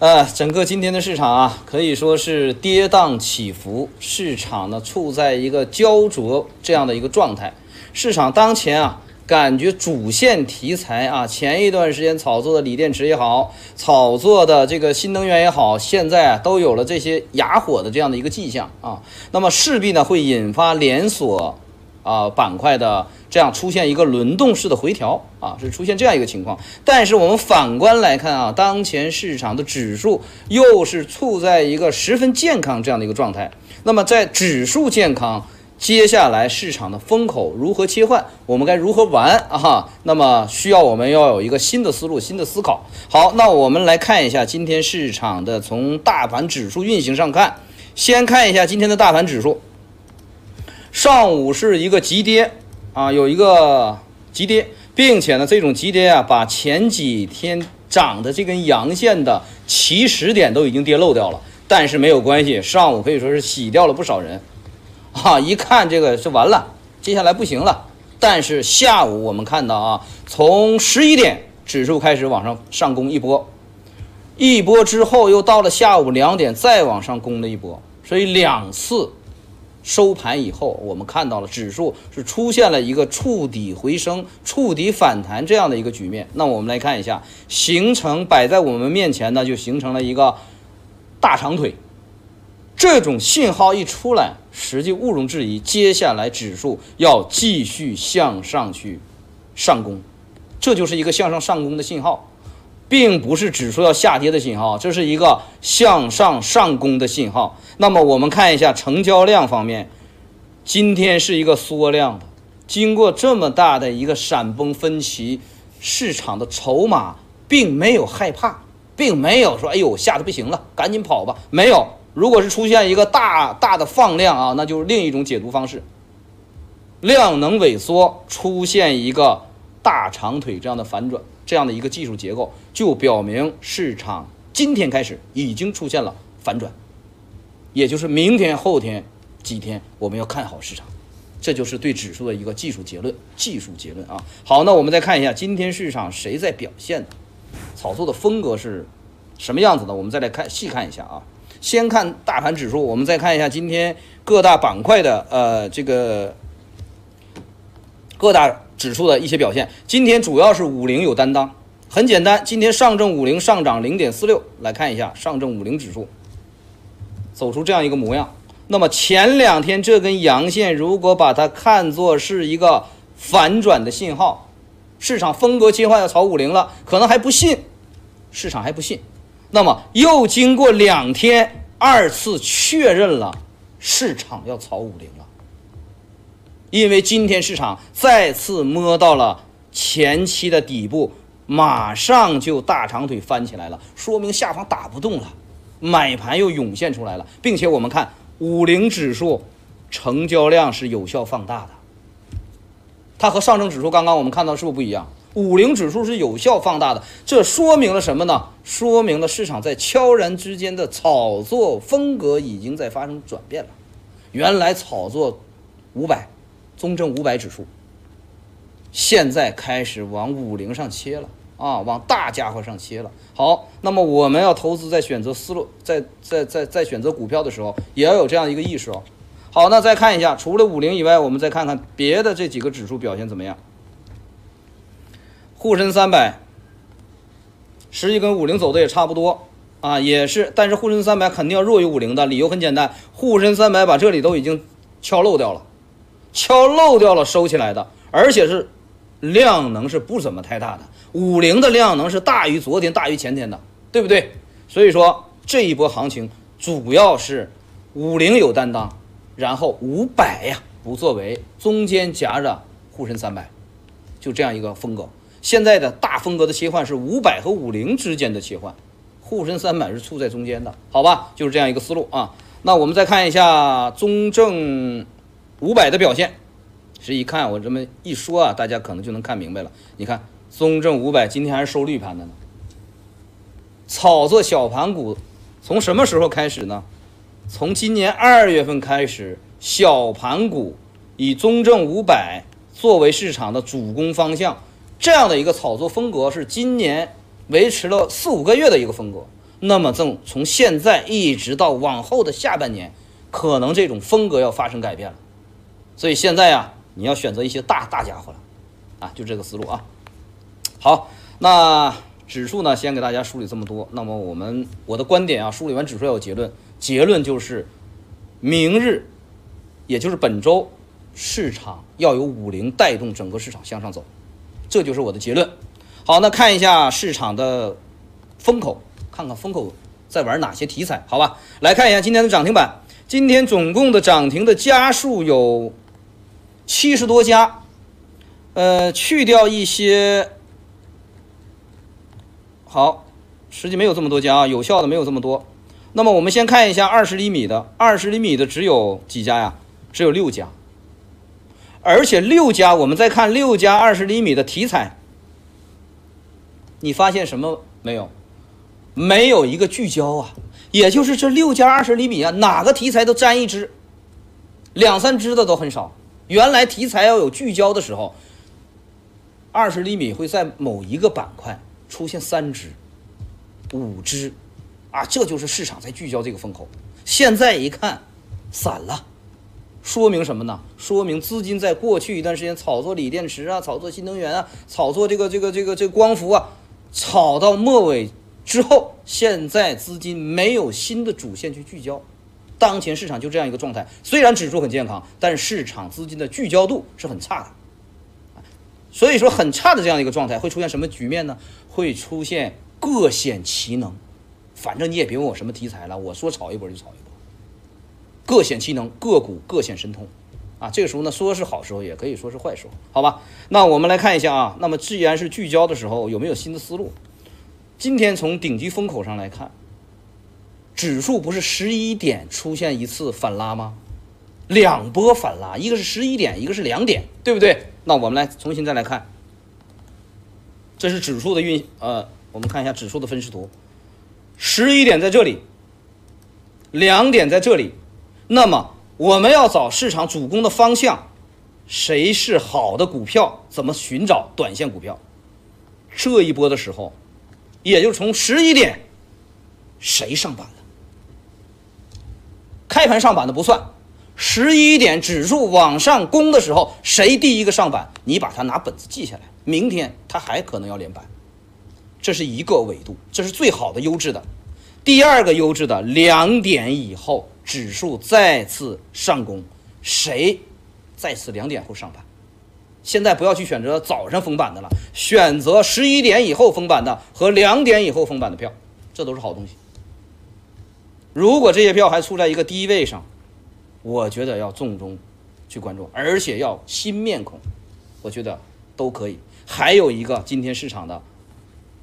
[0.00, 7.52] 呃，整个今天的市场啊，可以说是跌宕起伏，市场呢处在一个焦灼这样的一个状态。
[7.92, 21.59] 市场当前啊，感觉主线题材啊，前一段时间炒作的锂电池也好，炒作的这个新能源也好，现在啊都有了这些哑火的这样的一个迹象啊，那么势必呢会引发连锁
[22.02, 23.06] 啊板块的。
[23.30, 26.58] 这样出现一个轮动式的回调啊，是出现这样一个情况。
[26.84, 33.48] 但是我们反观来看啊，当前市场的指数又是处在一个十分健康这样的一个状态。
[33.84, 35.46] 那么在指数健康，
[35.78, 39.88] 接下来市场的风口如何切换，我们该如何玩啊？
[40.02, 42.84] 那么需要我们要有一个新的思路、新的思考。
[43.08, 47.54] 好，那我们来看一下今天市场的从大盘指数运行上看，
[47.94, 49.60] 先看一下今天的大盘指数，
[50.92, 52.52] 上午是一个急跌。
[52.92, 53.96] 啊，有一个
[54.32, 61.40] 急跌，并且呢，这种急跌啊，把前几天涨的这根阳线的起始点都已经跌漏掉了。
[61.68, 64.40] 但是没有关系，上午可以说是洗掉了不少人，
[65.12, 66.66] 啊，一看这个是完了，
[67.00, 67.86] 接下来不行了。
[68.18, 73.48] 但是下午我们看到啊，从十一点指数开始往上上攻一波，
[74.36, 79.12] 一波之后又到了下午两点再往上攻了一波，所以两次。
[79.82, 86.28] 收盘以后，我们看到了指数是出现了一个触底回升、触底反弹这样的一个局面。
[86.34, 90.36] 那我们来看一下，形成摆在我们面前呢，就形成了一个
[91.20, 91.74] 大长腿。
[92.76, 99.00] 这种信号一出来，实际毋庸置疑，接下来指数要继续向上去
[99.54, 100.00] 上攻，
[100.58, 102.29] 这就是一个向上上攻的信号。
[102.90, 107.56] 并不是指数要下跌的信号，这是一个向上上攻的信号。
[107.78, 109.88] 那么我们看一下成交量方面，
[110.64, 112.26] 今天是一个缩量的。
[112.66, 115.40] 经过这么大的一个闪崩分歧，
[115.78, 117.14] 市场的筹码
[117.46, 118.58] 并没有害怕，
[118.96, 121.36] 并没有说“哎呦，吓得不行了，赶紧跑吧”。
[121.50, 121.86] 没有。
[122.12, 125.80] 如果是出现一个大大的放量啊，那就是另一种解读方式。
[127.00, 129.42] 量能萎缩，出现一个
[129.80, 131.22] 大长腿这样的反转。
[131.46, 136.72] 这样的一个技术结构，就表明市场今天开始已经出现了反转，
[137.72, 139.04] 也就是明天、后天
[139.42, 140.86] 几天我们要看好市场，
[141.40, 143.14] 这就是对指数的一个技术结论。
[143.36, 147.08] 技术结论啊，好，那我们再看一下今天市场谁在表现呢，
[147.74, 148.86] 炒作的风格是
[149.38, 149.94] 什么样子的？
[149.94, 151.22] 我们再来看细看一下啊。
[151.60, 156.34] 先看大盘指数，我们再看一下今天各大板块的呃这个
[158.16, 158.62] 各大。
[158.80, 161.54] 指数的一些表现，今天主要是五零有担当，
[161.90, 166.08] 很简单，今天上证五零上涨零点四六，来看一下上证五零指数
[167.34, 168.34] 走出这样一个模样。
[168.68, 174.48] 那么前两天这根阳线，如果把它看作是一个反转的信号，
[174.98, 177.58] 市场风格切换要炒五零了，可能还不信，
[178.32, 178.98] 市场还不信。
[179.50, 183.30] 那么又经过两天二次确认了，
[183.78, 185.26] 市场要炒五零了。
[186.70, 191.12] 因为今天市场再次摸到了前期的底部，
[191.46, 195.32] 马上就大长腿翻起来了，说明下方打不动了，
[195.80, 199.42] 买盘又涌现出来了，并且我们看五零指数
[199.90, 201.70] 成交量是有效放大的，
[203.18, 205.08] 它和上证指数刚刚我们看到是不是不一样？
[205.34, 208.46] 五零指数是有效放大的，这说明了什么呢？
[208.62, 213.70] 说明了市场在悄然之间的炒作风格已经在发生转变了，
[214.30, 215.40] 原来炒作
[215.94, 216.28] 五百。
[216.80, 217.66] 中证五百指数
[218.90, 223.10] 现在开始往五零上切了啊，往大家伙上切了。
[223.34, 229.02] 好，那么我们要投资，在选择思路，在在在在选择股票的时候，也要有这样一个意识哦。
[229.50, 233.58] 好，那再看一下，除了五零以外，我们再看看别的这几个指数表现怎么样。
[235.58, 236.38] 沪深三百
[237.90, 239.46] 实际跟五零走的也差不多
[239.82, 244.64] 啊，也是，但是沪深三百肯定要弱于五零的，理由很简单，沪深三百把这里都已经
[245.02, 245.66] 敲漏掉了。
[246.32, 248.68] 敲漏掉了，收起来的，而且是
[249.20, 250.82] 量能是不怎么太大的。
[251.12, 253.58] 五零的量能是大于昨天、大于前天的，
[253.90, 254.32] 对不对？
[254.68, 257.50] 所以说这一波行情主要是
[257.94, 258.96] 五零有担当，
[259.34, 262.62] 然后五百呀不作为，中间夹着
[262.92, 263.50] 沪深三百，
[264.20, 265.08] 就这样一个风格。
[265.42, 268.74] 现在的大风格的切换是五百和五零之间的切换，
[269.20, 271.32] 沪深三百是处在中间的，好吧？
[271.34, 272.32] 就是这样一个思路啊。
[272.62, 275.04] 那我们再看一下中证。
[275.60, 276.34] 五百的表现，
[277.00, 279.70] 是一看我这么一说啊，大家可能就能看明白了。
[279.98, 282.30] 你看，中证五百今天还是收绿盘的呢。
[283.86, 285.18] 炒作小盘股
[285.60, 286.82] 从什么时候开始呢？
[287.46, 290.76] 从今年二月份开始，小盘股
[291.16, 294.62] 以中证五百作为市场的主攻方向，
[294.98, 297.14] 这样的一个炒作风格是今年
[297.48, 299.26] 维持了四五个月的一个风格。
[299.58, 302.94] 那么正从现在一直到往后的下半年，
[303.30, 305.16] 可能这种风格要发生改变了。
[306.00, 308.38] 所以现在呀，你要选择一些大大家伙了，
[309.00, 309.84] 啊，就这个思路啊。
[310.78, 311.94] 好，那
[312.26, 313.86] 指数呢，先给大家梳理这么多。
[313.92, 317.68] 那么我们我的观点啊，梳理完指数要有结论，结论就是
[318.40, 319.10] 明日，
[319.86, 320.70] 也就是本周，
[321.14, 324.02] 市场要有五零带动整个市场向上走，
[324.70, 325.50] 这就是我的结论。
[326.06, 327.76] 好，那看一下市场的
[328.38, 328.80] 风口，
[329.12, 329.70] 看看风口
[330.08, 331.36] 在玩哪些题材，好吧？
[331.60, 332.76] 来看一下今天的涨停板，
[333.06, 335.70] 今天总共的涨停的家数有
[336.70, 337.64] 七十多家，
[338.54, 340.30] 呃，去掉一些，
[342.64, 343.04] 好，
[343.50, 345.44] 实际没有这么多家啊，有效的没有这么多。
[345.94, 349.56] 那么我们先看一下二十厘米的，二十厘米的只有几家呀？
[349.92, 350.48] 只有六家，
[351.82, 354.96] 而且六家，我们再看六家二十厘米的题材。
[356.78, 358.08] 你发现什么没有？
[358.94, 360.34] 没有一个聚焦啊，
[360.70, 363.72] 也就是这六家二十厘米啊，哪个题材都沾一只，
[364.72, 365.92] 两三只的都很少。
[366.30, 368.14] 原来题材要有聚焦的时候，
[369.50, 372.68] 二十厘米会在某一个板块出现三只、
[373.72, 374.32] 五只，
[374.92, 376.68] 啊，这就是市场在聚焦这个风口。
[377.04, 378.02] 现在一看，
[378.52, 379.04] 散了，
[379.82, 380.60] 说明什么呢？
[380.78, 386.50] 说明资金在过去一段时间炒作锂电池啊，炒作新能源啊，炒作这个这个这个这个光伏啊。
[386.92, 388.10] 炒到末尾
[388.44, 392.00] 之后，现在资金没有新的主线去聚焦，
[392.60, 393.88] 当前市场就这样一个状态。
[394.04, 397.50] 虽然指数很健康，但是市场资金的聚焦度是很差的。
[398.92, 401.38] 所以说，很差的这样一个状态会出现什么局面呢？
[401.68, 403.96] 会出现各显其能。
[404.54, 407.10] 反正你也别问我什么题材了，我说炒一波就炒一波。
[408.26, 410.06] 各显其能，个股各显神通。
[410.58, 413.22] 啊，这个时候呢，说是好时候，也可以说是坏时候，好吧？
[413.48, 416.92] 那我们来看一下啊，那么既然是聚焦的时候，有没有新的思路？
[417.78, 419.50] 今天从顶级风口上来看，
[420.80, 423.74] 指数不是十一点出现一次反拉吗？
[424.48, 427.66] 两波反拉，一个是十一点，一个是两点，对不对？
[427.84, 429.06] 那我们来重新再来看，
[430.78, 433.50] 这是指数的运，呃，我们看一下指数的分时图，
[434.38, 435.40] 十一点在这里，
[436.70, 437.74] 两点在这里，
[438.28, 438.76] 那么。
[438.96, 441.08] 我们要找市场主攻的方向，
[441.66, 443.44] 谁是好的股票？
[443.50, 444.98] 怎么寻找短线股票？
[445.94, 446.94] 这一波的时候，
[447.62, 448.80] 也就从十一点，
[449.78, 450.46] 谁上板？
[452.70, 453.60] 开盘上板的不算，
[454.16, 457.90] 十一点指数往上攻的时候，谁第一个上板？
[458.04, 461.04] 你把它拿本子记下来，明天它还可能要连板。
[462.00, 464.22] 这是一个维度，这是最好的优质的。
[464.84, 467.28] 第二个优质的，两点以后。
[467.42, 469.42] 指数再次上攻，
[469.82, 470.38] 谁
[470.94, 472.04] 再次两点后上板？
[472.84, 478.52] 现在不要去选择早上封板的了，选择十一点以后封板的和两点以后封板的票，
[478.94, 479.54] 这都是好东西。
[481.12, 483.04] 如果这些票还处在一个低位上，
[483.82, 484.98] 我觉得要重中
[485.48, 487.38] 去关注，而且要新面孔，
[488.02, 488.40] 我觉得
[488.76, 489.18] 都可以。
[489.46, 491.02] 还有一个今天市场的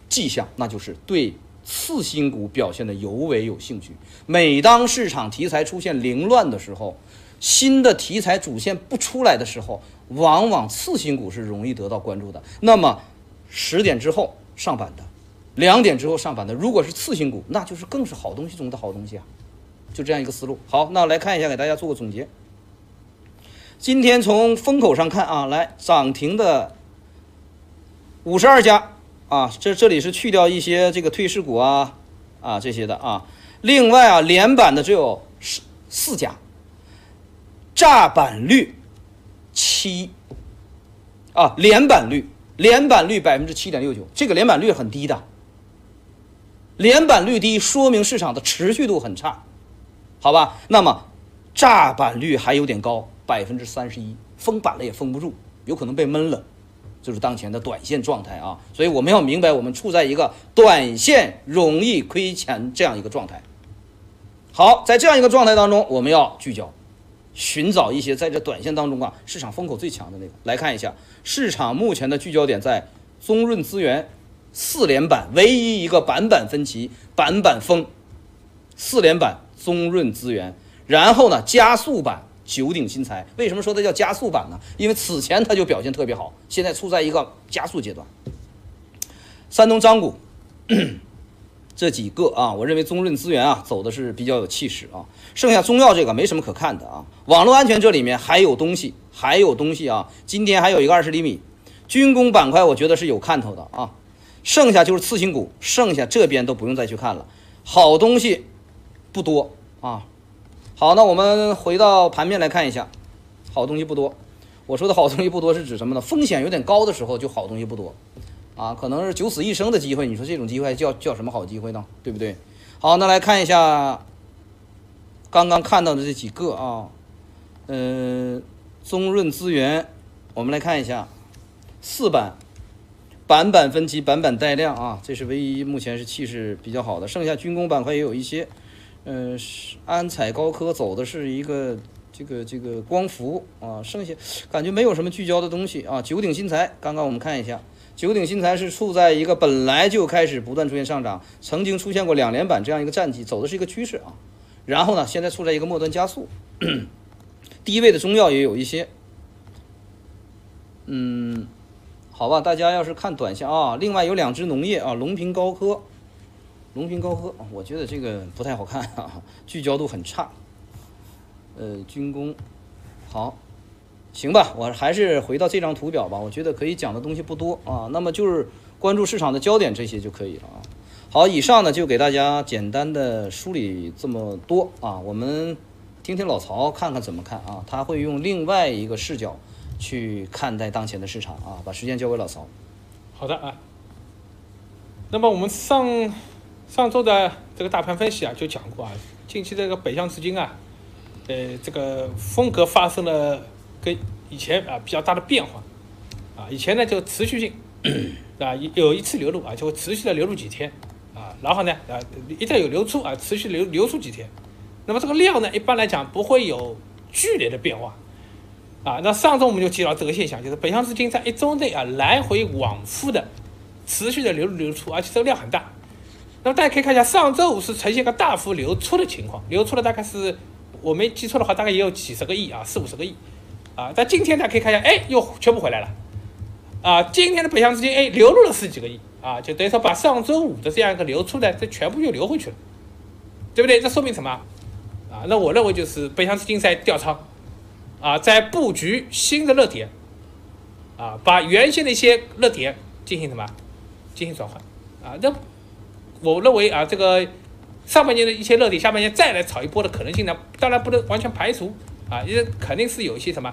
[0.10, 1.34] 迹象，那就是对。
[1.70, 3.92] 次新股表现的尤为有兴趣。
[4.26, 6.96] 每当市场题材出现凌乱的时候，
[7.42, 12.42] 新的题材主线不出来的时候，往往次新股是容易得到关注的。
[12.62, 13.02] 那么
[13.50, 15.04] 十点之后上板的，
[15.58, 19.24] 两点之后上板的，如果是次新股，那就是更是好东西中的好东西啊！
[19.92, 20.60] 就这样一个思路。
[20.70, 22.28] 好，那来看一下，给大家做个总结。
[23.80, 26.76] 今天从风口上看啊，来涨停的
[28.24, 28.92] 五十二家。
[29.30, 31.98] 啊，这这里是去掉一些这个退市股啊，
[32.40, 33.26] 啊这些的啊。
[33.62, 36.38] 另外啊，连板的只有四四家，
[37.74, 38.76] 炸板率
[39.52, 40.12] 七
[41.34, 45.24] 啊，连板率连板率百分之七点六九，这个连板率很低的。
[46.78, 49.44] 连板率低，说明市场的持续度很差，
[50.22, 50.58] 好吧？
[50.70, 51.06] 那么
[51.54, 55.34] 炸板率还有点高，百分之三十一，封板了也封不住，
[55.66, 56.44] 有可能被闷了。
[57.02, 63.42] 就是当前的短线状态啊，所以我们要明白，我们处在一个短线容易亏钱这样一个状态。
[64.52, 66.74] 好，在这样一个状态当中，我们要聚焦，
[67.34, 70.32] 寻找一些在这短线当中啊，市场风口最强的那个。
[70.44, 70.94] 来看一下，
[71.24, 72.88] 市场目前的聚焦点在
[73.26, 74.10] 中润资源
[74.60, 77.86] 四连板，唯一一个板板分歧，板板封，
[78.76, 80.56] 四连板中润资源，
[80.88, 82.24] 然后呢加速版。
[82.44, 84.60] 九鼎新材为什么说它叫加速版呢？
[84.78, 88.08] 因为此前它就表现特别好，现在处在一个加速阶段。
[89.52, 90.16] 山东张谷
[91.76, 95.06] 这几个啊，我认为中润资源啊走的是比较有气势啊。
[95.36, 97.06] 剩下中药这个没什么可看的啊。
[97.26, 100.10] 网络安全这里面还有东西，还有东西啊。
[100.26, 101.42] 今天还有一个二十厘米
[101.88, 103.92] 军工板块，我觉得是有看头的啊。
[104.48, 107.26] 剩下就是次新股，剩下这边都不用再去看了。
[107.66, 108.46] 好东西
[109.12, 109.52] 不多
[109.82, 110.06] 啊。
[110.78, 112.88] 好，那我们回到盘面来看一下，
[113.54, 114.16] 好东西不多。
[114.66, 116.00] 我说的好东西不多是指什么呢？
[116.00, 117.94] 风险有点高的时候就好东西不多
[118.56, 120.08] 啊，可能是九死一生的机会。
[120.08, 121.84] 你说这种机会叫叫什么好机会呢？
[122.02, 122.38] 对不对？
[122.80, 124.00] 好，那来看一下
[125.30, 126.88] 刚刚看到的这几个啊，
[127.68, 128.42] 嗯，
[128.86, 129.90] 中润资源，
[130.34, 131.06] 我们来看一下
[131.82, 132.38] 四板。
[133.28, 137.08] 板板分歧，板板带量啊，这是唯一目前是气势比较好的。
[137.10, 138.48] 剩下军工板块也有一些，
[139.04, 139.38] 嗯，
[139.86, 141.78] 安彩高科走的是一个
[142.14, 144.14] 这个这个光伏啊，剩下
[144.50, 146.02] 感觉没有什么聚焦的东西啊。
[146.02, 147.62] 九鼎新材，刚刚我们看一下，
[147.98, 154.16] 九鼎新材是处在一个本来就开始不断出现上涨，曾经出现过两连板这样一个战绩，走的是一个趋势啊。
[154.66, 156.30] 然后呢，现在处在一个末端加速，
[157.66, 158.88] 低位的中药也有一些，
[160.86, 161.50] 嗯。
[162.18, 165.80] 好吧，大家要是看短线啊，另外有两只农业啊，龙平高科，
[166.74, 170.28] 龙平高科，我觉得这个不太好看啊， 聚焦度很差。
[171.60, 172.34] 呃，军工，
[173.12, 173.38] 好，
[174.14, 180.58] 行吧，我还是回到这张图表吧，我觉得可以讲的东西不多啊，那么就是关注市场的焦点这些就可以了啊。
[181.12, 185.56] 好，以上呢就给大家简单的梳理这么多啊，我们
[186.02, 189.38] 听听老曹看看怎么看啊，他会用另外一个视角。
[189.80, 192.48] 去看待当前的市场啊，把时间交给老曹。
[193.14, 193.58] 好的啊，
[195.10, 196.14] 那么我们上
[196.68, 198.92] 上周的这个大盘分析啊，就讲过啊，
[199.28, 200.56] 近期这个北向资金啊，
[201.28, 203.42] 呃，这个风格发生了
[203.82, 203.98] 跟
[204.30, 205.64] 以前啊比较大的变化
[206.36, 207.54] 啊，以前呢就持续性
[208.40, 210.72] 啊有一次流入啊，就会持续的流入几天
[211.16, 214.30] 啊，然后呢啊一旦有流出啊，持续流流出几天，
[214.86, 216.76] 那么这个量呢一般来讲不会有
[217.12, 217.96] 剧烈的变化。
[218.84, 223.28] 啊，那上周我们就提到这个现象，就是北向资金在一周内啊来回往复的
[223.86, 225.72] 持续的流入流出，而且这个量很大。
[226.44, 230.38] 那么大家可以看一下，上周五是呈现个大幅流出的情况，流出了大概是
[230.82, 233.14] 我没记错的话，大概也有几十个亿啊，四五十个亿
[233.76, 233.92] 啊。
[233.94, 235.90] 但今天大家可以看一下，哎，又全部回来了
[236.82, 237.04] 啊。
[237.04, 242.56] 今天的北向资金哎流入了十几个亿啊，就等于说把上周五的这样一个流出的这全部又流回去了，
[243.54, 243.82] 对不对？
[243.82, 245.26] 这说明什么啊？
[245.28, 247.20] 那我认为就是北向资金在调仓。
[248.00, 249.90] 啊，在布局新的热点，
[250.98, 252.76] 啊，把原先的一些热点
[253.06, 253.44] 进行什么，
[254.14, 254.62] 进行转换，
[255.04, 255.34] 啊，那
[256.22, 257.28] 我认为啊，这个
[257.88, 261.76] 上半年的一些热点，下半年再来炒一波的可能性呢，当然不能完全排除，
[262.08, 263.52] 啊，因为肯定是有一些什么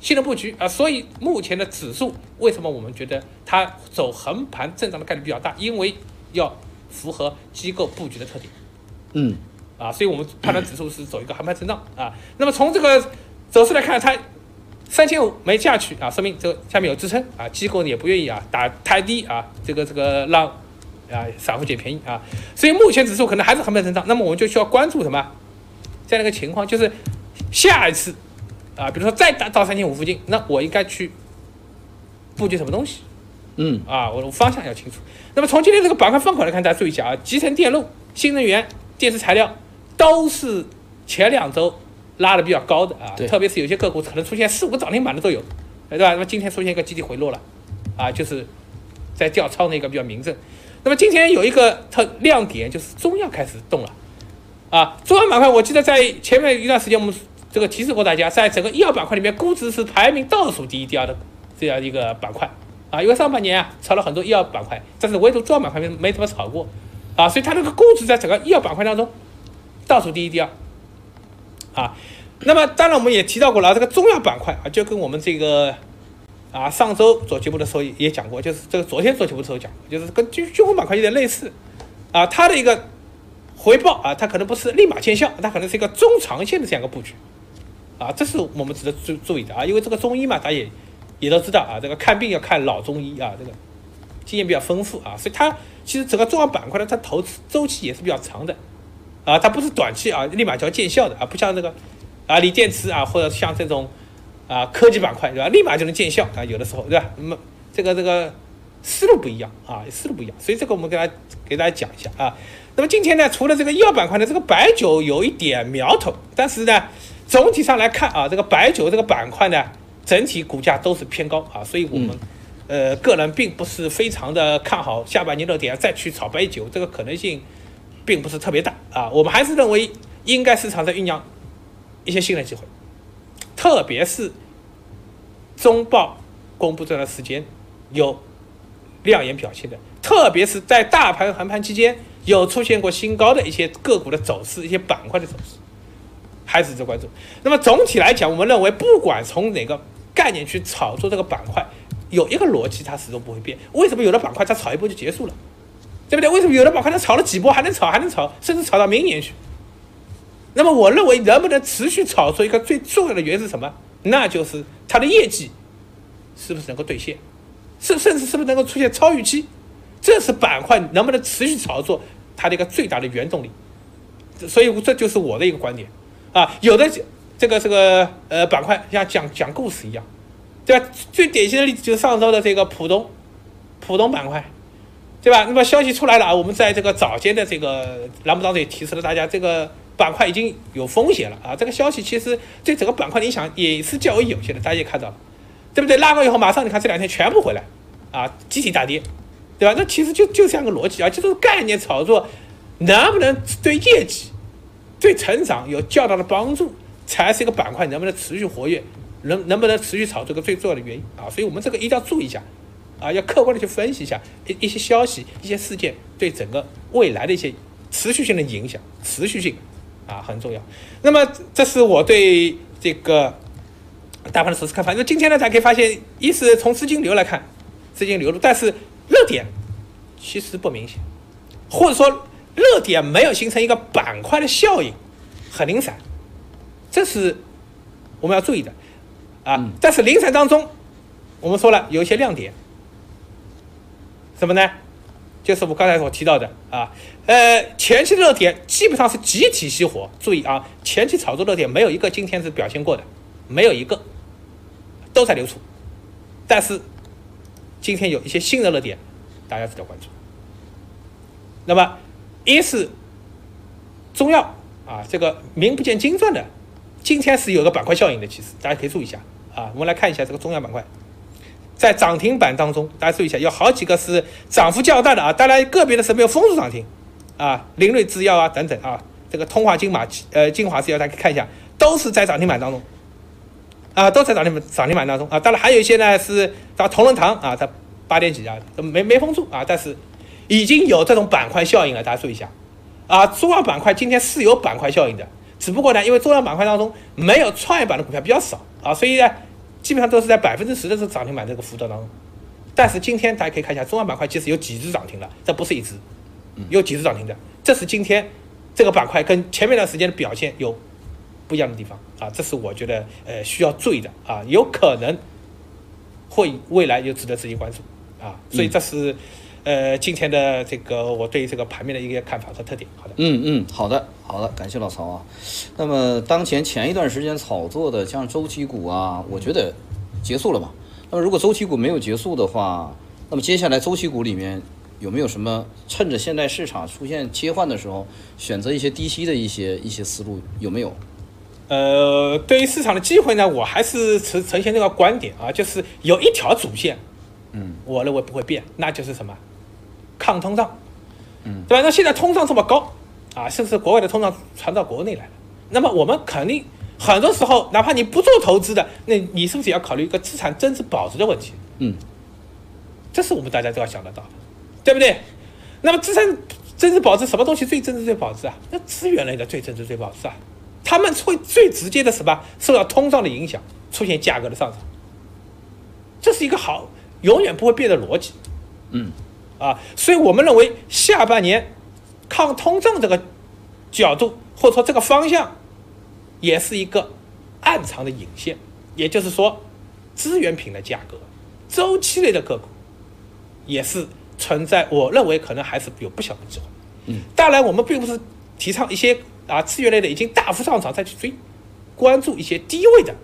[0.00, 5.54] 新的布局啊，所以目前的指数为什么我们觉得它走横盘震荡的概率比较大？
[5.56, 5.94] 因为
[6.32, 6.54] 要
[6.90, 8.52] 符合机构布局的特点，
[9.14, 9.34] 嗯，
[9.78, 13.10] 啊，所以我们判断指数是走一个横盘震荡啊，那么从这个。
[13.50, 14.16] 走势来看，它
[14.90, 20.46] 三千五没下去啊，说明这下面有支撑啊，机构也不愿意啊打太低啊，这个这个让
[21.10, 22.20] 啊散户捡便宜啊，
[22.54, 25.32] 所以目前指数可能还是横盘震荡，那么我们就需要关注什么
[26.06, 26.90] 这样的一个情况，就是
[27.50, 28.14] 下一次
[28.76, 31.10] 啊，比如说再达到三千五附近，那我应该去
[32.36, 33.00] 布局什么东西？
[33.56, 34.98] 嗯啊，我的方向要清楚。
[35.34, 39.54] 那么从今天这个板块方口来看，大家注意一下啊，集成电路、新能源、电池材料
[39.96, 40.64] 都是
[41.06, 41.78] 前两周。
[42.18, 45.40] 拉的比较高的啊，特别是有些个股可能出现四五个涨停板的都有，
[45.88, 46.10] 对吧？
[46.12, 47.40] 那么今天出现一个集体回落了，
[47.96, 48.46] 啊，就是
[49.14, 50.34] 在调仓的一个比较明证。
[50.84, 53.92] 那么今天有一个特亮点，就是中药开始动了，
[54.70, 57.14] 啊，中药板块，我记得在前面一段时间我们
[57.52, 61.16] 这个提示过大家，在整个医药板块里面，估值是排名倒数第一、第二的
[61.58, 62.50] 这样一个板块，
[62.90, 66.66] 啊，因为上半年啊炒了很多医药板块，但是唯独中药板块没没怎么炒过，
[67.16, 69.08] 啊，所以它这个估值在整个医药板块当中
[69.86, 70.48] 倒数第一、第二。
[71.78, 71.94] 啊，
[72.40, 75.72] 那么当然我们也提到过了，这个中药板块啊，就跟我们这个
[76.50, 81.52] 啊上周做节目的时候也讲过，就是这个昨天做节目的时候讲，就是跟军军工板块有点类似
[82.10, 82.88] 啊，它的一个
[83.56, 87.14] 回报啊，它可能不是立马见效，它可能是一个中长线的这样一个布局
[87.98, 90.68] 啊，这是我们值得注注意的啊，因为这个中医嘛，大家也
[91.20, 93.52] 也都知道啊，这个看病要看老中医啊，这个
[94.24, 98.56] 经验比较丰富啊，所以它其实整个中药板块呢，它投资周期也是比较长的。
[99.28, 101.74] 啊，它不是短期啊，立马就要见效的啊，不像那个
[102.26, 103.86] 啊锂电池啊，或者像这种
[104.48, 107.10] 啊科技板块对吧，立马就能见效啊，有的时候对吧？
[107.18, 107.36] 那么
[107.70, 108.32] 这个这个
[108.82, 111.12] 思路不一样啊，思路不一样，所以这个我们给大家
[111.46, 112.34] 给大家讲一下啊。
[112.76, 116.84] 那么今天呢，除了这个医药板块呢这个白酒有一点苗头，但是呢，
[117.26, 119.62] 总体上来看啊，这个白酒这个板块呢，
[120.06, 122.16] 整体股价都是偏高啊，所以我们
[122.66, 127.42] 呃个人并不是非常的看好下半年热点再去炒白酒这个可能性。
[128.08, 129.90] 并不是特别大啊，我们还是认为
[130.24, 131.22] 应该市场在酝酿
[132.06, 132.62] 一些新的机会，
[133.54, 134.32] 特别是
[135.58, 136.16] 中报
[136.56, 137.44] 公布这段时间
[137.92, 138.18] 有
[139.02, 145.58] 亮眼表现的，特别是在大盘横盘期间有出现过新高的一些个股的走势，一些板块的走势，
[146.46, 147.06] 还值得关注。
[147.42, 149.78] 那么总体来讲，我们认为，不管从哪个
[150.14, 151.62] 概念去炒作这个板块，
[152.08, 153.58] 有一个逻辑它始终不会变。
[153.74, 155.34] 为什么有的板块它炒一波就结束了，
[156.08, 156.28] 对不对？
[156.28, 159.32] 为什么有的板块它炒了几波还能炒，还能炒，甚至炒到明年去？
[160.54, 163.72] 那么我认为，能不能持续炒作一个最重要的原因是什么？
[164.04, 165.50] 那就是它的业绩
[166.36, 167.16] 是不是能够兑现，
[167.80, 169.44] 甚甚至是不是能够出现超预期？
[170.00, 172.00] 这是板块能不能持续炒作
[172.36, 173.50] 它的一个最大的原动力，
[174.48, 175.88] 所以这就是我的一个观点
[176.32, 176.56] 啊。
[176.60, 176.88] 有的
[177.36, 180.04] 这个这个呃板块像讲讲故事一样，
[180.64, 180.86] 对吧？
[181.12, 183.10] 最典型的例子就是上周的这个浦东
[183.80, 184.48] 浦东板块，
[185.22, 185.44] 对吧？
[185.44, 191.56] 那么消息出来了啊，我们在这个早间的这个栏目当中也提示了大家，这个板块已经有风险了啊。
[191.56, 195.16] 这个消息其实对整个板块的影响也是较为有限的，大家也看到了，
[195.74, 195.96] 对不对？
[195.96, 197.62] 拉高以后马上你看这两天全部回来
[198.10, 199.02] 啊，集体大跌。
[199.60, 199.74] 对吧？
[199.76, 202.28] 那其实就就这样个逻辑啊，就这个概念炒作，
[202.78, 204.26] 能不能对业绩、
[205.00, 206.72] 对成长有较大的帮助，
[207.06, 208.80] 才是一个板块能不能持续活跃，
[209.22, 211.26] 能能不能持续炒作个最重要的原因啊。
[211.28, 212.40] 所以我们这个一定要注意一下
[213.00, 217.52] 啊，要客观的去分析一下一一些消息、一些事件对整个未来的一些
[217.90, 219.56] 持续性的影响，持续性
[220.06, 220.60] 啊很重要。
[221.02, 223.38] 那么这是我对这个
[224.32, 224.92] 大盘的首次看法。
[224.94, 227.42] 那今天呢，大家可以发现，一是从资金流来看，
[227.94, 228.74] 资金流入，但是。
[229.10, 229.46] 热点
[230.20, 230.98] 其实不明显，
[231.70, 234.92] 或者说热点没有形成一个板块的效应，
[235.50, 235.96] 很零散，
[236.90, 237.38] 这是
[238.20, 238.70] 我们要注意的
[239.44, 239.66] 啊。
[239.80, 240.68] 但是零散当中，
[241.40, 242.52] 我们说了有一些亮点，
[244.38, 244.70] 什么呢？
[245.42, 246.92] 就是我刚才所提到的啊，
[247.26, 250.08] 呃，前期热点基本上是集体熄火。
[250.20, 253.02] 注意啊，前期炒作热点没有一个今天是表现过的，
[253.48, 254.02] 没有一个
[255.12, 255.58] 都在流出，
[256.46, 256.80] 但是。
[257.80, 258.98] 今天有一些新的热点，
[259.48, 260.08] 大家值得关注。
[261.64, 261.96] 那么，
[262.44, 262.88] 一是
[264.12, 264.52] 中药
[264.84, 266.44] 啊，这个名不见经传的，
[267.04, 269.20] 今天是有个板块效应的，其实大家可以注意一下
[269.54, 269.70] 啊。
[269.74, 270.84] 我们来看一下这个中药板块，
[271.78, 275.32] 在涨停板当中，大家注意一下，有好几个是涨幅较大的啊。
[275.32, 276.84] 当然，个别的是没有封住涨停
[277.38, 281.46] 啊，灵瑞制药啊等等啊，这个通化金马呃金华制药，大家看一下，
[281.78, 282.82] 都是在涨停板当中。
[283.94, 287.68] 啊，都在涨停板涨停板当中啊，当然还有一些呢是到同仁堂啊，它
[288.06, 289.96] 八点几啊，没没封住啊，但是
[290.46, 292.48] 已经有这种板块效应了，大家注意一下
[293.08, 295.26] 啊，中药板块今天是有板块效应的，
[295.58, 299.28] 只不过呢，因为中药板块当中没有创业板的股票比较少啊，所以呢，
[299.82, 302.08] 基本上都是在百分之十的这涨停板这个幅度当中。
[302.74, 305.94] 但是今天大家可以看一下，中药板块其实有几只涨停了，这不是一只，
[306.70, 308.28] 有几只涨停的，这是今天
[308.74, 310.78] 这个板块跟前面段时间的表现有。
[311.48, 315.16] 不一样的地方啊，这是我觉得呃需要注意的啊，有可能
[316.28, 317.78] 会未来有值得自己关注
[318.22, 319.16] 啊，所以这是
[319.64, 322.88] 呃今天的这个我对这个盘面的一个看法和特点。
[322.96, 325.22] 好的，嗯嗯，好的好的，感谢老曹啊。
[325.76, 329.72] 那么当前前一段时间炒作的像周期股啊，我觉得
[330.22, 330.70] 结束了嘛？
[331.10, 332.94] 那么如果周期股没有结束的话，
[333.30, 334.60] 那么接下来周期股里面
[335.00, 340.94] 有没有什么趁着现在市场出现切换的时候，选择一些低吸的一些一些思路有没有？
[341.68, 346.96] 呃，对于市场的机会呢，我还是呈呈现这个观点啊，就是有一条主线，
[347.52, 349.36] 嗯，我认为不会变，那就是什么，
[350.18, 350.78] 抗通胀，
[351.44, 351.82] 嗯，对吧？
[351.82, 352.92] 那现在通胀这么高
[353.34, 355.30] 啊，甚至国外的通胀传到国内来了，
[355.70, 356.64] 那么我们肯定
[356.98, 361.52] 很多时候，哪怕你不做投资的，那你是不是也要考虑一个资产增值保值的问题？
[361.78, 361.94] 嗯，
[363.12, 364.28] 这是我们大家都要想得到的，
[364.84, 365.20] 对不对？
[365.82, 366.36] 那么资产
[366.76, 368.54] 增值保值，什么东西最增值最保值啊？
[368.70, 370.34] 那资源类的最增值最保值啊？
[370.84, 374.78] 他们会最直接的什么受到通胀的影响，出现价格的上涨，
[376.20, 376.88] 这是一个好
[377.22, 378.32] 永远不会变的逻辑，
[378.90, 379.10] 嗯，
[379.58, 381.72] 啊，所以我们认为下半年
[382.28, 383.22] 抗通胀这个
[383.90, 385.56] 角度或者说这个方向，
[386.40, 387.10] 也是一个
[387.60, 388.56] 暗藏的引线，
[388.96, 389.60] 也就是说，
[390.14, 391.18] 资源品的价格、
[391.68, 392.68] 周期类的个股，
[393.66, 394.06] 也是
[394.38, 396.64] 存在，我认为可能还是有不小的机会，
[397.06, 398.20] 嗯，当然我们并不是
[398.58, 399.18] 提倡一些。
[399.48, 401.32] 啊，资源类的已经大幅上涨，再去追，
[401.96, 403.14] 关注一些低位的，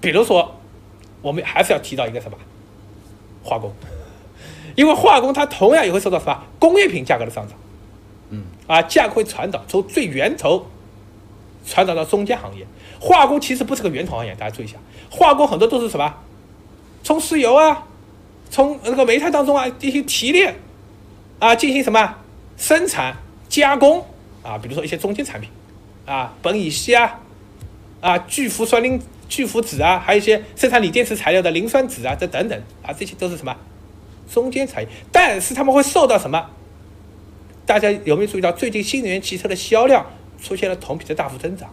[0.00, 0.56] 比如说，
[1.22, 2.36] 我们还是要提到一个什么，
[3.44, 3.72] 化工，
[4.74, 7.56] 因为化工它同样也会受到什么工业品价格的上涨，
[8.30, 10.66] 嗯，啊，价格会传导从最源头
[11.64, 12.66] 传导到中间行业，
[12.98, 14.78] 化工其实不是个源头行业，大家注意一下，
[15.10, 16.14] 化工很多都是什么，
[17.02, 17.86] 从石油啊，
[18.50, 20.56] 从那个煤炭当中啊进行提炼，
[21.38, 22.16] 啊，进行什么
[22.56, 23.16] 生产
[23.48, 24.06] 加工。
[24.44, 25.48] 啊，比如说一些中间产品，
[26.04, 27.18] 啊，苯乙烯啊，
[28.02, 29.00] 啊，聚氟酸磷
[29.34, 33.56] 聚氟酯啊，还有一些生产锂电池材料的磷酸酯啊，这等等啊，这些都是什么
[34.32, 34.88] 中间产业？
[35.10, 36.50] 但是他们会受到什么
[37.66, 40.06] 大家有没有注意到最近新能源汽车的销量
[40.40, 41.68] 出现了同比的大幅增长？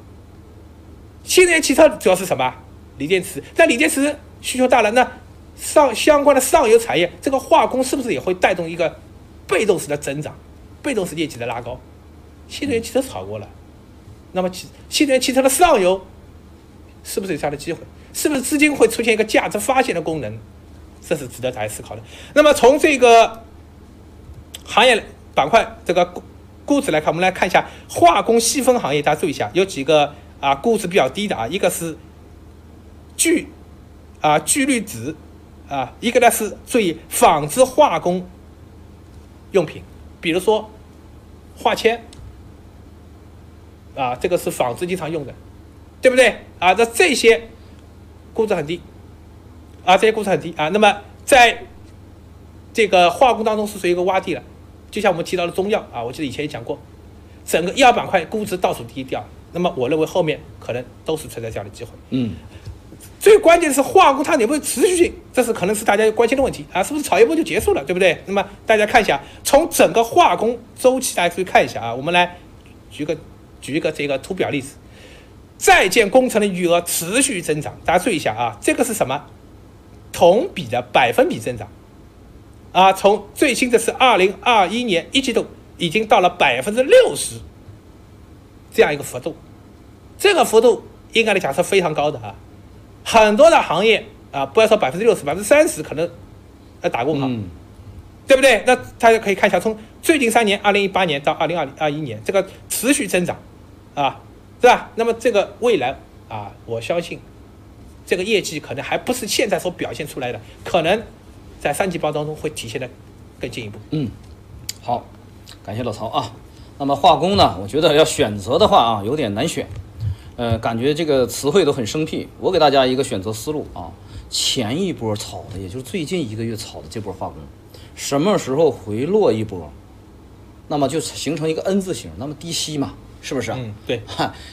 [1.23, 2.51] 新能源汽车主要是什么？
[2.97, 3.43] 锂电池。
[3.55, 5.11] 那锂电池需求大了，那
[5.55, 8.97] 上相关的上游产业，这个化工是不是也会带动一个
[9.47, 10.35] 被动式的增长，
[10.81, 11.79] 被动式业绩的拉高？
[12.47, 13.47] 新能源汽车炒过了，
[14.31, 16.03] 那么新新能源汽车的上游
[17.03, 17.79] 是不是有这样的机会？
[18.13, 20.37] 是不是资金会出现一个价值发现的功能？
[21.01, 22.01] 这是值得大家思考的。
[22.35, 23.43] 那么从这个
[24.65, 26.13] 行业板块这个
[26.65, 31.97] 估值来看，我们来看一下化工细分行业，大家注意一下，有几个啊估值比较低的啊，一个是
[33.17, 33.47] 聚
[34.21, 35.15] 啊聚氯酯
[35.67, 38.27] 啊，一个呢是注意纺织化工
[39.51, 39.81] 用品，
[40.21, 40.69] 比如说
[41.57, 42.03] 化纤
[43.95, 45.33] 啊，这个是纺织经常用的，
[46.01, 46.73] 对不对啊？
[46.77, 47.49] 那这些
[48.33, 48.81] 估值很低。
[49.85, 50.69] 啊，这些估值很低啊。
[50.69, 51.63] 那么在
[52.73, 54.43] 这个化工当中是属于一个洼地了，
[54.89, 56.79] 就像我们提到的中药啊，我记得以前也讲过，
[57.45, 59.23] 整个医药板块估值倒数第一第二。
[59.53, 61.89] 那么我认为后面可能都是存在这样的机会。
[62.11, 62.35] 嗯，
[63.19, 68.21] 最关键的是化工它有没有持续性，这是可能是大家关心的问题啊，是不是炒一波就结束了，对不对？
[68.27, 72.37] 那么大家看一下，从整个化工周期大家看一下啊，我们来
[72.89, 73.17] 举个
[73.59, 74.75] 举一个这个图表例子，
[75.61, 79.27] 在建工程的余额持续增长，大家注意一下啊，这个是什么？
[80.11, 81.67] 同比的百分比增长，
[82.71, 85.45] 啊，从最新的是二零二一年一季度
[85.77, 87.35] 已经到了百分之六十，
[88.73, 89.35] 这样一个幅度，
[90.17, 92.33] 这个幅度应该来讲是非常高的啊，
[93.05, 96.09] 很多的行业啊，不要说百分之六十，百分之三十可能
[96.81, 97.29] 要打过号，
[98.25, 98.63] 对不对？
[98.65, 103.37] 那大家可以看一下，从最近三年，二零一八年到二零二二一年，这个持续增长，
[103.93, 104.19] 啊，
[104.61, 104.91] 是吧？
[104.95, 105.97] 那么这个未来
[106.29, 107.19] 啊，我相信。
[108.03, 111.01] 这个业绩可能还不是现在所表现出来的，可能
[111.61, 112.89] 在三季报当中会体现的
[113.39, 113.79] 更进一步。
[113.91, 114.09] 嗯，
[114.81, 115.05] 好，
[115.63, 116.33] 感谢老曹啊。
[116.77, 119.65] 那么化工呢，我觉得要选择的话啊，有点难选。
[120.35, 122.27] 呃，感觉这个词汇都很生僻。
[122.39, 123.91] 我给大家一个选择思路啊，
[124.29, 127.37] 前一波炒的，也就是最近一个月炒的这波化工，
[127.95, 129.71] 什么时候回落一波，
[130.67, 132.93] 那么就形成一个 N 字形，那么低吸嘛。
[133.21, 133.51] 是不是？
[133.51, 134.01] 嗯，对，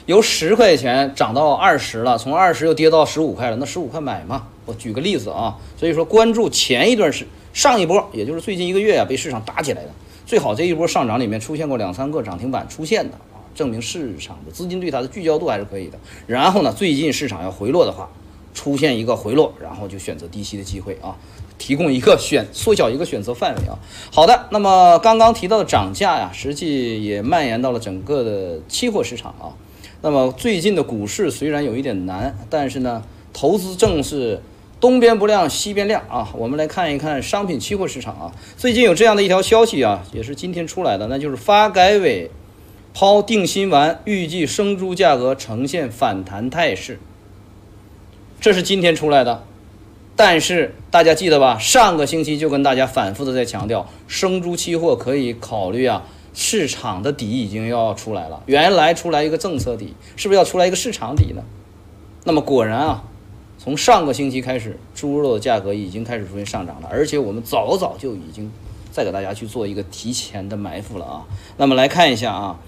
[0.07, 4.47] 由十块钱涨到二十了，从二十又跌到十五块了，那十五块买嘛？
[4.67, 9.89] 我举个例子啊，所以说关注前一段时上一波，也就是最近一个月啊，被市场打起来的，
[10.27, 15.99] 最好这一波上涨里面出现过两三个涨停板出现的啊，证明市场的资金对它的聚焦度还是可以的。
[16.27, 18.11] 然后呢，最近市场要回落的话，
[18.53, 21.17] 出现一个回落，然后就选择低吸的机会啊。
[21.59, 23.77] 提供一个选缩小一个选择范围啊。
[24.13, 29.53] 好的，那么刚刚提到的涨价呀，实际也蔓延到了整个的期货市场啊。
[30.01, 34.41] 那么最近的股市虽然有一点难，但是呢，投资正是
[34.81, 36.29] 东边不亮西边亮啊。
[36.37, 38.33] 我们来看一看商品期货市场啊。
[38.57, 42.31] 最近有这样的一条消息啊，也是今天出来的，那就是发改委
[42.95, 47.01] 抛定心丸，预计生猪价格呈现反弹态势。
[48.41, 49.45] 这是今天出来的。
[50.19, 51.57] 但是大家记得吧？
[51.61, 56.03] 上个星期就跟大家反复的在强调，生猪期货可以考虑啊，
[56.35, 58.43] 市场的底已经要出来了。
[58.47, 61.43] 原来出来一个政策底，是不是要出来一个市场底呢？
[62.25, 63.05] 那么果然啊，
[63.59, 68.51] 从上个星期开始，猪肉的价格已经开始出现上涨了，而且我们早早就已经
[68.91, 71.23] 在给大家去做一个提前的埋伏了啊。
[71.59, 72.59] 那么来看一下啊。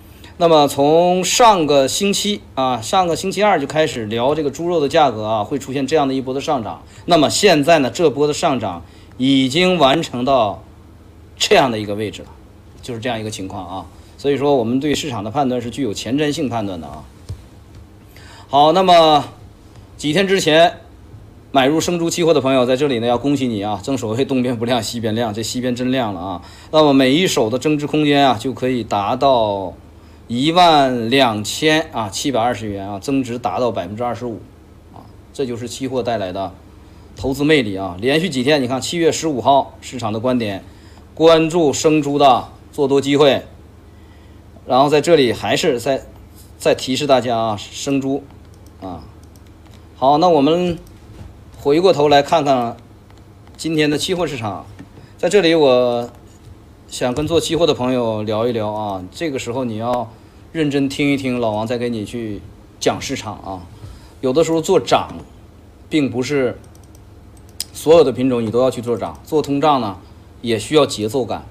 [0.41, 6.83] 那么从上个星期啊，上个星期二就开始聊这个猪肉的价格啊，会出现这样的一波的上涨。
[7.05, 8.83] 那么现在呢，这波的上涨
[9.19, 10.65] 已经完成到
[11.37, 12.29] 这样的一个位置了，
[12.81, 13.87] 就是这样一个情况啊。
[14.17, 17.05] 所以说，我们对市场的判断是具有前瞻性判断的啊。
[18.49, 19.23] 好，那么
[19.99, 20.79] 几天之前
[21.53, 23.79] 买入生猪期货的朋友，在这里呢要恭喜你啊！
[23.83, 26.41] 正所谓东边不亮西边亮，这西边真亮了啊。
[26.71, 29.75] 那么每一手的增值空间啊，就可以达到。
[30.33, 34.39] 一万两千啊，七百二十元啊，增值达到百分之二十五，
[34.95, 36.53] 啊，这就是期货带来的
[37.17, 37.97] 投资魅力啊！
[38.01, 40.63] 连续几天，你看七月十五号市场的观点，
[41.17, 43.43] 关注生猪的做多机会，
[44.69, 46.05] 然后在这里还是在
[46.57, 48.23] 再提示大家啊，生猪
[48.81, 49.03] 啊，
[49.97, 50.79] 好，那我们
[51.59, 52.77] 回过头来看看
[53.57, 54.65] 今天的期货市场，
[55.19, 56.09] 在这里我
[56.87, 60.09] 想跟做期货的朋友聊一聊啊，这个时候你要。
[60.53, 62.41] 认真听一听老王再给你去
[62.81, 63.63] 讲市场啊，
[64.21, 65.15] 有的时候做涨，
[65.89, 66.59] 并不是
[67.73, 69.97] 所有的品种你都要去做涨，做通胀呢
[70.43, 71.45] 也需要节奏感，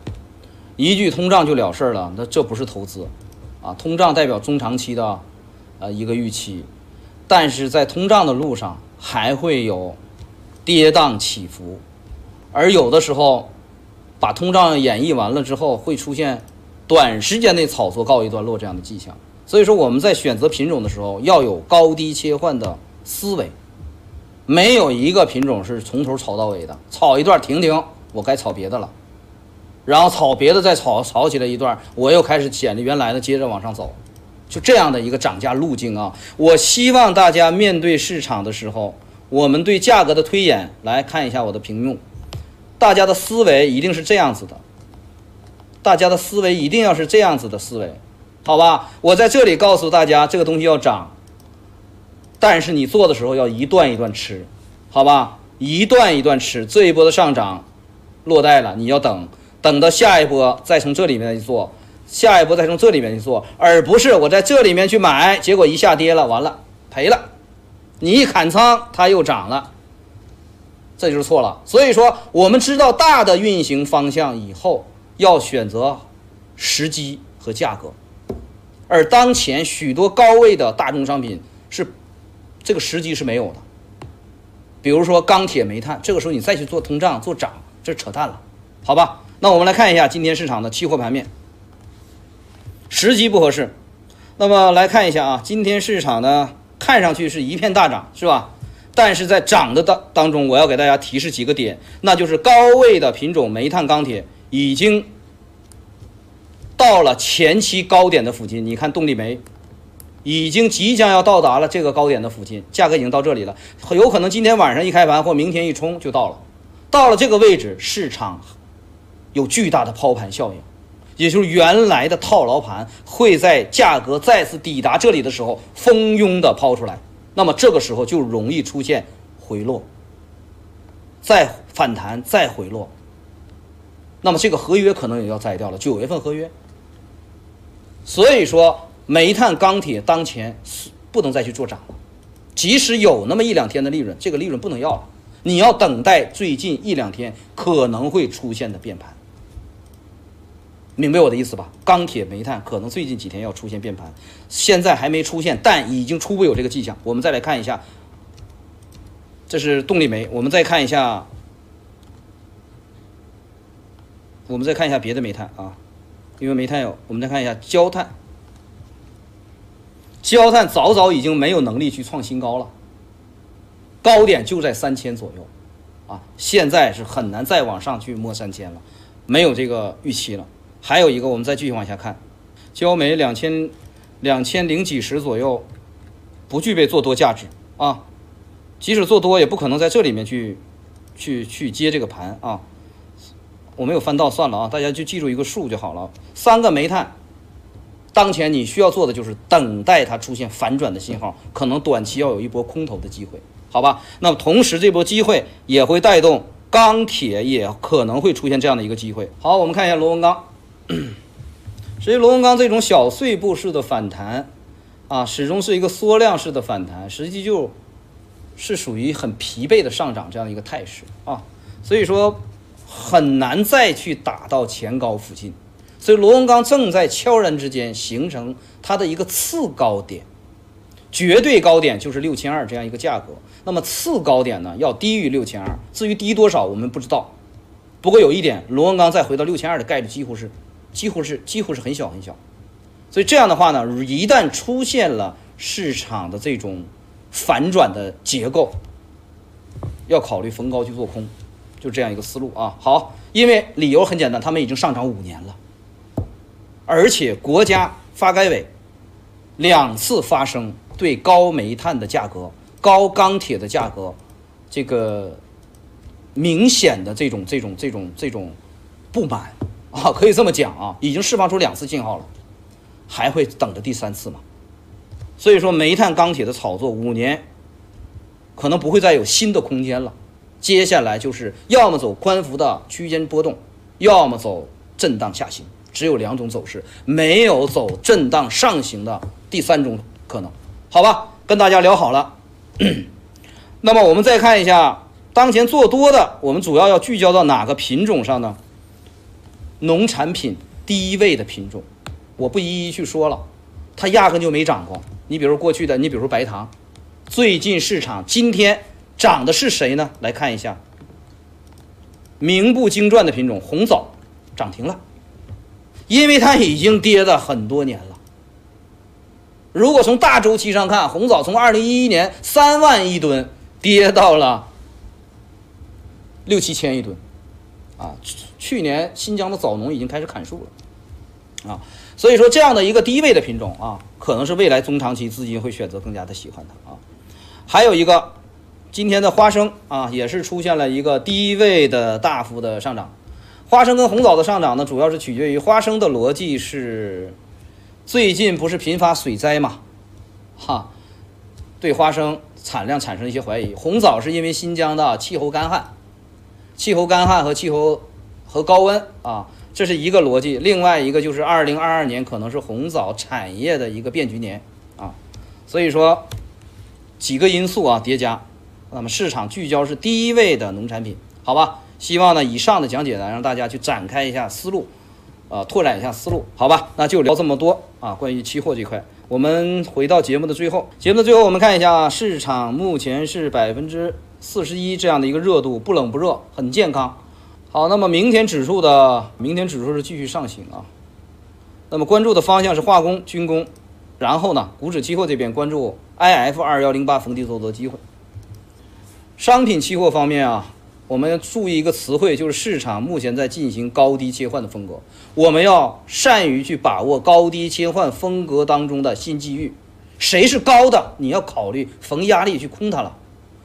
[0.75, 3.07] 一句通胀就了事儿了，那这不是投资。
[3.61, 5.17] 啊，通胀代表中长期的
[5.79, 6.65] 呃一个预期，
[7.25, 9.95] 但是在通胀的路上还会有
[10.65, 11.79] 跌宕起伏，
[12.51, 13.49] 而有的时候
[14.19, 16.43] 把通胀演绎完了之后会出现。
[16.89, 19.15] 短时间内炒作告一段落这样的迹象。
[19.45, 23.51] 所以说我们在选择品种的时候要有高低切换的思维，
[24.47, 28.89] 没有一个品种是从头炒到尾的，炒一段停停，我该炒别的了，
[29.85, 33.93] 然后炒别的再炒炒起来一段，我又开始捡着原来的接着往上走，
[34.49, 36.11] 就这样的一个涨价路径啊！
[36.37, 38.95] 我希望大家面对市场的时候，
[39.29, 41.97] 我们对价格的推演来看一下我的屏幕，
[42.79, 44.59] 大家的思维一定是这样子的，
[45.81, 47.93] 大家的思维一定要是这样子的思维。
[48.45, 51.11] 好吧，我在这里告诉大家，这个东西要涨，
[52.39, 54.47] 但是你做的时候要一段一段吃，
[54.89, 56.65] 好吧，一段一段吃。
[56.65, 57.63] 这一波的上涨
[58.23, 59.27] 落袋了，你要等，
[59.61, 61.71] 等到下一波再从这里面去做，
[62.07, 67.29] 下一波再从这里面去做，而不是我在这里面去买，结果一下跌了，完了赔了，
[67.99, 69.71] 你一砍仓它又涨了，
[70.97, 71.61] 这就是错了。
[71.65, 74.85] 所以说，我们知道大的运行方向以后，
[75.19, 75.99] 要选择
[76.55, 77.91] 时机和价格。
[78.87, 81.93] 而当前许多高位的大宗商品是
[82.63, 83.55] 这个时机是没有的，
[84.81, 88.39] 比如说钢铁、煤炭，这个时候你再去做通胀、做涨，这扯淡了，
[88.85, 89.21] 好吧？
[89.41, 91.27] 那我们来看一下今天市场的期货盘面，
[92.87, 93.75] 时机不合适。
[94.37, 98.51] 那么来看一下啊，今天市场呢看上去是一片大涨，是吧？
[98.95, 105.05] 但是在涨的当当中，我要给大家提示几个点，那就是高位的品种煤炭、钢铁已经。
[106.77, 109.37] 到了前期高点的附近，你看动力煤
[110.23, 113.53] 已经即将要到达了这个高点的附近，价格已经到这里了，
[113.91, 116.39] 有可能今天晚上一开盘或明天一冲就到了。
[116.89, 118.39] 到了这个位置，市场
[119.33, 120.59] 有巨大的抛盘效应，
[121.17, 126.97] 也就是原来的套牢盘会在价格再次抵达这里的时候蜂拥的抛出来，
[127.35, 129.05] 那么这个时候就容易出现
[129.37, 129.83] 回落，
[131.21, 132.89] 再反弹再回落，
[134.21, 136.49] 那么这个合约可能也要摘掉了，九月份合约。
[138.05, 141.95] 所以说，煤炭、钢铁当前是不能再去做涨了，
[142.55, 145.03] 即使有那么一两天的利润，这个利润不能要了。
[145.43, 149.15] 你要等待最近一两天可能会出现的变盘，
[150.95, 151.69] 明白我的意思吧？
[151.85, 154.13] 钢铁、煤炭可能最近几天要出现变盘，
[154.49, 156.97] 现在还没出现，但已经初步有这个迹象。
[157.03, 157.81] 我们再来看一下，
[159.47, 161.25] 这是动力煤，我们再看一下，
[164.49, 165.77] 我们再看一下别的煤炭啊。
[166.39, 168.15] 因为煤炭有，我们再看一下焦炭，
[170.21, 172.69] 焦炭早早已经没有能力去创新高了，
[174.01, 175.45] 高点就在三千左右，
[176.07, 178.81] 啊，现在是很难再往上去摸三千了，
[179.25, 180.47] 没有这个预期了。
[180.81, 182.17] 还有一个，我们再继续往下看，
[182.73, 183.69] 焦煤两千
[184.21, 185.65] 两千零几十左右，
[186.47, 188.05] 不具备做多价值啊，
[188.79, 190.57] 即使做多也不可能在这里面去
[191.17, 192.61] 去去接这个盘啊。
[193.79, 196.09] 我没有翻到，算了啊，大家就记住一个数就好了。
[196.35, 197.15] 三个煤炭，
[198.11, 203.39] 当前你需要做的就是等待它出现反转的信号，可能短期要有一波空头的机会，
[203.71, 204.01] 好吧？
[204.19, 209.31] 那么同时这波机会也会带动钢铁，也可能会出现这样的一个机会。
[209.39, 210.43] 好，我们看一下螺纹钢，
[210.89, 214.51] 实际螺纹钢这种小碎步式的反弹
[215.07, 217.71] 啊，始终是一个缩量式的反弹，实际就
[218.57, 221.43] 是属于很疲惫的上涨这样一个态势啊，
[221.81, 222.37] 所以说。
[222.91, 225.53] 很难再去打到前高附近，
[225.99, 230.25] 所以螺纹钢正在悄然之间形成它的一个次高点，
[231.11, 237.31] 绝对高点就是六千二这样一个价格，那么次高点呢要低于六千二，至于低多少我们不知道。
[238.01, 240.49] 不过有一点，螺纹钢再回到六千二的概率几乎是，
[240.91, 242.35] 几乎是几乎是很小很小，
[243.11, 246.83] 所以这样的话呢，一旦出现了市场的这种
[247.29, 248.71] 反转的结构，
[250.07, 251.27] 要考虑逢高去做空。
[251.79, 255.55] 就这样一个思路啊，好，因为理由很简单，他们已经上涨五年了，
[256.85, 258.67] 而且国家发改委
[259.57, 264.13] 两次发生对高煤炭的价格、高钢铁的价格
[264.69, 265.37] 这个
[266.33, 268.51] 明显的这种这种这种这种
[269.11, 269.53] 不满
[269.91, 272.25] 啊， 可以这么讲啊，已经释放出两次信号了，
[273.07, 274.39] 还会等着第三次吗？
[275.37, 277.41] 所以说，煤炭、钢铁的炒作五年
[278.55, 280.13] 可能不会再有新的空间了。
[280.61, 283.57] 接下来就是要么走宽幅的区间波动，
[283.97, 284.67] 要么走
[284.97, 290.51] 震荡下行，只有两种走势，没有走震荡上行的第三种可能，
[290.89, 291.29] 好吧？
[291.47, 292.35] 跟大家聊好了。
[293.81, 298.57] 那么我们再看一下当前做多的，我们主要要聚焦到哪个品种上呢？
[299.79, 301.81] 农产品低位的品种，
[302.35, 303.39] 我不一一去说了，
[303.95, 305.01] 它压根就没涨过。
[305.29, 306.69] 你比如过去的，你比如白糖，
[307.25, 308.81] 最近市场今天。
[309.19, 310.09] 涨的是谁呢？
[310.21, 310.79] 来看一下，
[312.39, 314.07] 名不经传的品种红枣
[314.55, 314.99] 涨停了，
[316.07, 318.17] 因为它已经跌了很多年了。
[319.73, 323.49] 如果从大周期上看，红枣从二零一一年三万亿吨
[323.81, 324.67] 跌到了
[326.45, 327.15] 六七千亿吨，
[327.97, 328.15] 啊，
[328.57, 330.65] 去年新疆的枣农已经开始砍树
[331.65, 331.81] 了，啊，
[332.15, 336.97] 所以说这样的一个低位的品种啊，可能是未来中长期资金会选择更加的喜欢它啊。
[337.67, 338.33] 还有一个，
[338.91, 343.13] 今天的花生啊，也是出现了一个低位的大幅的上涨。
[343.69, 347.33] 花生跟红枣的上涨呢，主要是取决于花生的逻辑是。
[348.05, 349.81] 最近不是频发水灾嘛，
[350.57, 350.89] 哈，
[351.79, 353.75] 对花生产量产生一些怀疑。
[353.75, 355.93] 红枣是因为新疆的气候干旱，
[356.75, 358.01] 气候干旱和气候
[358.47, 360.57] 和高温啊，这是一个逻辑。
[360.57, 364.59] 另外一个就是二零二二年可能是红枣产业的一个变局年
[364.97, 365.13] 啊，
[365.67, 366.27] 所以说
[367.19, 368.43] 几个因素啊叠加，
[368.91, 371.79] 那么市场聚焦是低位的农产品，好吧？
[371.97, 374.87] 希望呢以上的讲解呢让大家去展开一下思路。
[375.49, 378.13] 啊，拓展一下思路，好吧，那就聊这么多啊。
[378.13, 387.17] 关于期货这块，我们回到节目的最后，节目的最后，我们看一下市场目前是百分之四十一这样的一个热度，不冷不热，很健康。
[387.71, 390.85] 好，那么明天指数的明天指数是继续上行啊。
[391.89, 393.65] 那么关注的方向是化工、军工，
[394.19, 397.97] 然后呢，股指期货这边关注 IF 二幺零八逢低做多机会。
[399.39, 400.73] 商品期货方面啊。
[401.07, 404.99] 我们要注意一个词汇，就是市场目前在进行高低切换的风格。
[405.33, 409.73] 我们要善于去把握高低切换风格当中的新机遇。
[410.17, 413.13] 谁是高的，你要考虑逢压力去空它了；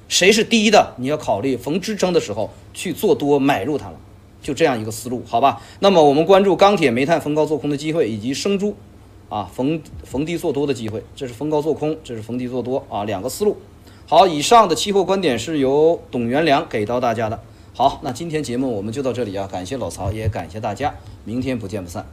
[0.09, 3.97] 谁是低的，你要考虑逢支撑的时候去做多买入它了。
[4.41, 5.61] 就这样一个思路，好吧？
[5.81, 8.77] 那么我们关注钢铁、煤炭逢高做空的机会，以及生猪
[9.29, 11.03] 啊逢逢低做多的机会。
[11.17, 13.59] 这是逢高做空，这是逢低做多啊，两个思路。
[14.07, 17.41] 好，以上的期货观点是由董元良给到大家的。
[17.73, 22.07] 好，那今天节目我们就到这里啊，感谢老曹，也感谢大家，明天不见不散。